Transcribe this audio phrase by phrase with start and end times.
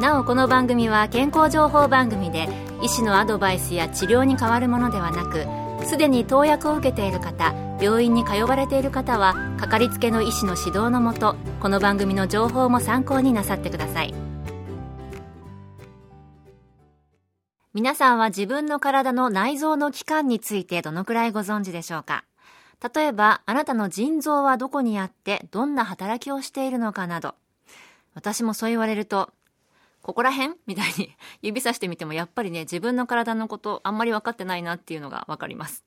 [0.00, 2.48] なおこの番組は健康情報番組で
[2.82, 5.46] 医師のアドバイスや治療に変わるものではなく
[5.86, 14.14] すでに投薬を受けている方病院に通われている方はかかりつけの医師の指導のもとこの番組の情報も参考になさってください。
[17.72, 22.24] 皆さんは自分の体の内臓の器官についてどのくらいご存知でしょうか？
[22.94, 27.34] 例えばあなたの腎臓はどこにあってどんな働きをしているのかなど。
[28.14, 29.30] 私もそう言われると
[30.06, 30.54] ここら辺？
[30.68, 31.10] みたいに
[31.42, 35.82] 指さしてみてもやっぱりね、自分の体のことあんまり分かってないなっていうのが分かります。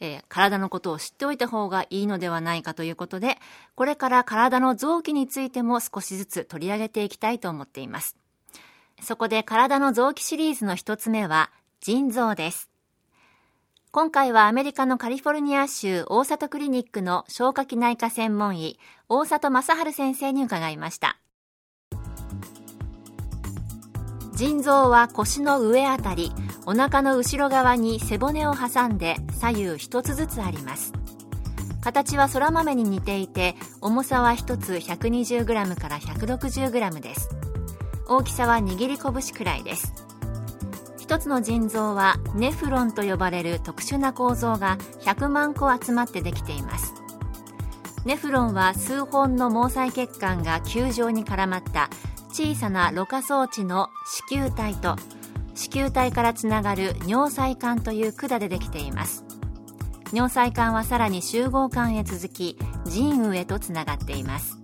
[0.00, 3.36] えー、体のことを知っておいた方がいいのではないかということで、
[3.74, 8.16] これから体の臓器についても少しずつ取り上げていきたいと思っています。
[9.02, 11.50] そこで体の臓器シリーズの一つ目は、
[11.82, 12.70] 腎臓です。
[13.90, 18.78] 今回はアメリカのカリフォルニア州大里クリニックの消化器内科専門医、
[19.10, 21.18] 大里正治先生に伺いました。
[24.34, 26.32] 腎臓は腰の上あたり
[26.66, 30.92] お腹の後ろ側に背骨を挟んで左右一つずつあります。
[31.82, 37.28] 形は空豆に似ていて重さは1つ 120g から 160g です。
[38.08, 39.92] 大きさは握り拳くらいです。
[40.98, 47.03] 一つの腎臓はネフロンと呼ばれる特殊な構造が100万個集まってできています。
[48.04, 51.88] ネフロンは数本の毛細血管が球状に絡まった
[52.28, 53.88] 小さなろ過装置の
[54.28, 54.96] 子宮体と
[55.54, 59.24] 子宮体からつながる尿細管という管でできています。
[60.12, 64.58] 尿細管はさらに集合管へ続き腎羽へとつながっています。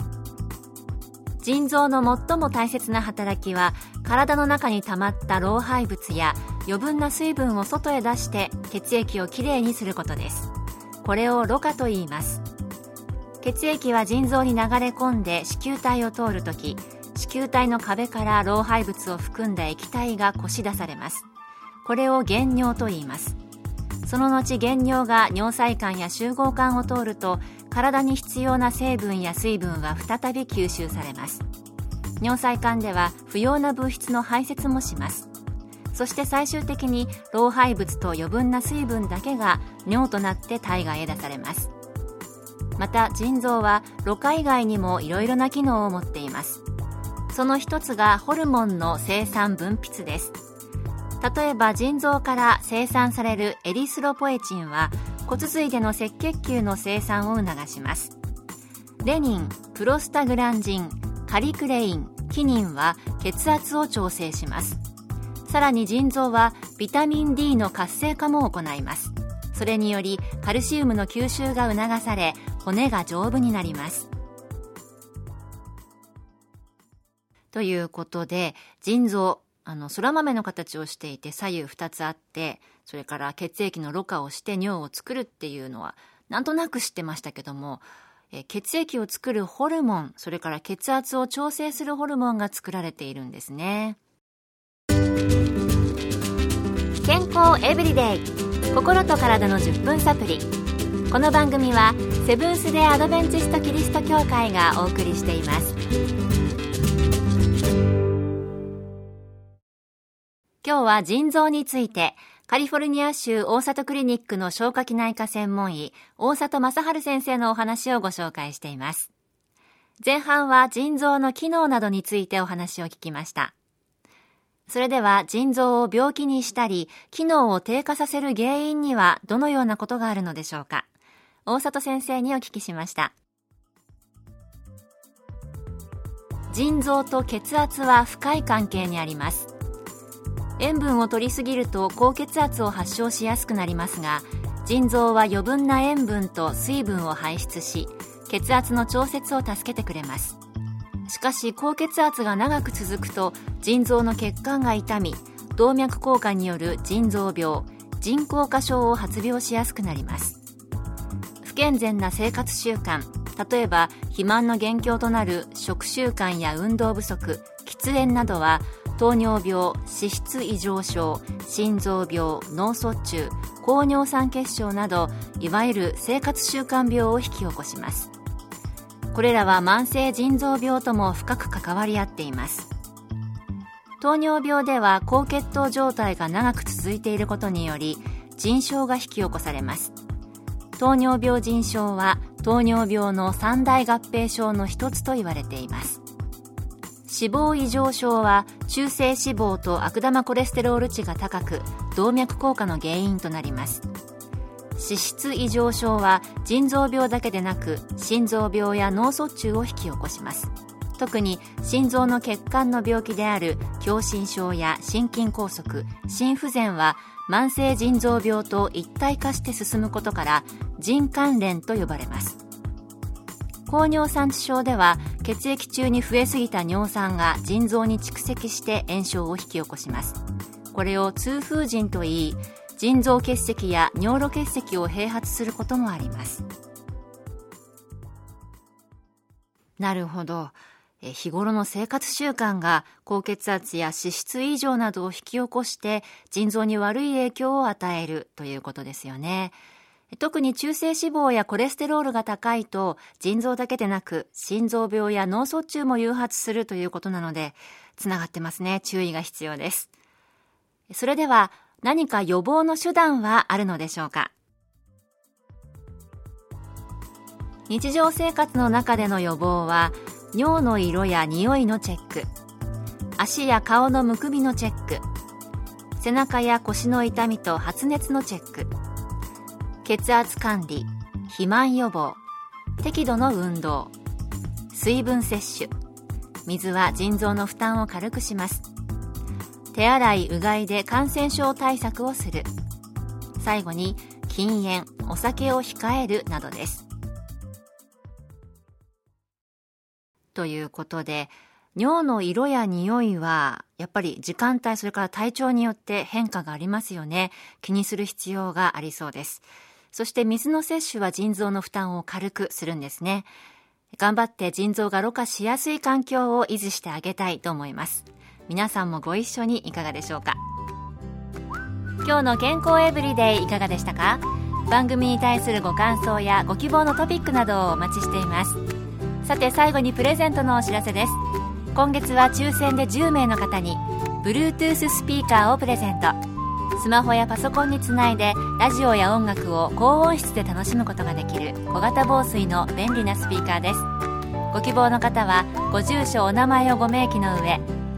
[1.42, 3.72] 腎臓の最も大切な働きは
[4.02, 6.34] 体の中に溜まった老廃物や
[6.66, 10.50] 余分な水分を外へ出して血液をきれいにすることです。
[11.06, 12.42] これをろ過と言います。
[13.42, 16.76] 血液は腎臓に流れ込んで子宮体を通るとき
[17.16, 21.24] 子宮体の壁から老廃物を含んだ液体がこし出されます。
[21.86, 23.36] これを原尿と言います。
[24.06, 31.40] その後原尿が尿細管や集合管を通ると体に必要な成分や水分は再び吸収されます。
[32.20, 35.28] 尿細管では不要な物質の排泄もします。
[35.92, 41.70] そして最終的に老廃物と余分な水分だけが尿となって体外へ出されます。
[42.80, 46.62] また腎臓はろ過以外にもいろいろな機能を持っています。
[47.30, 50.32] その一つがホルモンの生産分泌です。
[51.36, 54.90] 例えば腎臓から生産されるエリスロポエチンは
[55.26, 58.16] 骨髄での赤血球の生産を促します。
[59.04, 60.88] レニンプロスタグランジン
[61.26, 64.78] カリクレインキニンは血圧を調整します。
[65.48, 69.12] さらに腎臓はビタミン D の活性化も行います。
[69.60, 72.32] それによりカルシウムの吸収が促され
[72.64, 74.08] 骨が丈夫になります
[77.50, 85.94] ということで、腎臓、あの、空豆の形をしていて左右2つあって、それから血液のろ過をして尿を作るっていうのは、
[86.30, 87.82] なんとなく知ってましたけども、
[88.32, 93.98] え血液を作るホルモン、それから血圧を調整するホルモンが作られているんですね。
[97.04, 98.16] 健康エブリデ
[98.46, 100.38] イ心と体の10分サプリ
[101.10, 101.92] この番組は
[102.26, 105.74] セブンス・デ・アドベンチスト・キリスト教会がお送りしています
[110.64, 112.14] 今日は腎臓について、
[112.46, 119.10] カリフォルニア州大里クリニックの消化器内科専門医、大里正治先生のお話をご紹介しています。
[120.04, 123.52] 前半は腎臓の機能などについてお話を聞きました。
[124.70, 130.86] それでは腎臓を病気にしたり、機能を低下させる原因にはどのようなことがあるのでしょうか？
[131.44, 133.12] 大里先生にお聞きしました。
[136.52, 139.54] 腎臓と血圧は深い関係にあります。
[140.60, 144.20] 塩分を摂りすぎると高血圧を発症しやすくなりますが
[144.66, 147.88] 腎臓は余分な塩分と水分を排出し
[148.28, 150.36] 血圧の調節を助けてくれます
[151.10, 155.12] しかし高血圧が長く続くと腎臓の血管が痛み
[155.56, 157.62] 動脈硬化による腎臓病
[157.98, 160.40] 腎硬化症を発病しやすくなります。
[161.42, 163.02] 不健全な生活習慣
[163.50, 168.60] 例えば肥満の元凶となる食習慣や運動不足喫煙などは
[168.96, 173.28] 糖尿病脂質異常症心臓病脳卒中
[173.62, 175.08] 高尿酸血症など
[175.40, 178.19] いわゆる生活習慣病を引き起こします。
[179.20, 182.70] これらは慢性腎臓病とも深く関わり合っています。
[184.00, 187.98] 糖尿病では高血糖状態が長く続いていることにより
[188.38, 189.92] 腎症が引き起こされます。
[190.78, 196.00] 糖尿病腎症は糖尿病の三大合併症の一つと言われています。
[197.20, 201.60] 脂肪異常症は中性脂肪と悪玉コレステロール値が高く
[201.94, 203.82] 動脈硬化の原因となります。
[204.80, 210.50] 脂質異常症は腎臓病だけでなく心臓病や脳卒中を引き起こします。
[210.98, 216.96] 特に心臓の血管の病気である狭心症や心筋梗塞心不全は
[217.30, 220.44] 慢性腎臓病と一体化して進むことから
[220.78, 222.38] 腎関連と呼ばれます。
[223.70, 230.14] 高尿酸地症では血液中に増えすぎた尿酸が腎臓に蓄積して炎症を引き起こします。
[230.72, 232.36] これを痛風腎といい
[232.80, 236.42] 腎臓結石や尿路結石を併発することもあります。
[239.78, 240.50] なるほど。
[241.02, 249.52] 日頃の生活習慣が高血圧や脂質異常などを引き起こして腎臓に悪い影響を与えるということですよね。
[250.18, 257.52] 特に中性脂肪やコレステロールが高いと腎臓だけでなく心臓病や脳卒中も誘発するということなので
[257.96, 258.80] つながってますね。
[258.82, 259.90] 注意が必要です。
[260.94, 264.30] それでは何か予防の手段はあるのでしょうか？
[267.68, 269.92] 日常生活の中での予防は
[270.34, 272.24] 尿の色や匂いのチェック。
[273.16, 274.98] 足や顔のむくみのチェック。
[276.00, 278.66] 背中や腰の痛みと発熱のチェック。
[279.84, 280.84] 血圧管理
[281.28, 282.14] 肥満予防。
[282.82, 283.90] 適度の運動。
[284.72, 285.70] 水分摂取。
[286.46, 288.62] 水は腎臓の負担を軽くします。
[289.74, 292.42] 手洗いうがいで感染症対策をする
[293.40, 293.96] 最後に
[294.28, 296.86] 禁煙お酒を控えるなどです
[300.34, 301.28] ということで
[301.76, 307.30] 尿の色や匂いはやっぱり時間帯それから体調によって変化がありますよね
[307.60, 309.42] 気にする必要がありそうです
[309.92, 313.24] そして水の摂取は腎臓の負担を軽くするんですね。
[313.98, 318.04] 頑張って腎臓がろ過しやすい環境を維持してあげたいと思います。
[318.50, 320.34] 皆さんもご一緒にいかがでしょうか？
[321.98, 324.18] 今日の健康エブリデイいかがでしたか？
[324.68, 328.56] 番組に対するご感想やご希望のトピックなどをお待ちしています。
[329.22, 331.12] さて最後にプレゼントのお知らせです。
[331.76, 333.76] 今月は抽選で10名の方に
[334.24, 336.08] Bluetooth スピーカーをプレゼント。
[336.82, 343.78] スマホやパソコンにつないでラジオや音楽を高音質で楽しむことができる小型防水の便利なスピーカーです。
[344.52, 347.60] ご希望の方はご住所お名前をご明記の上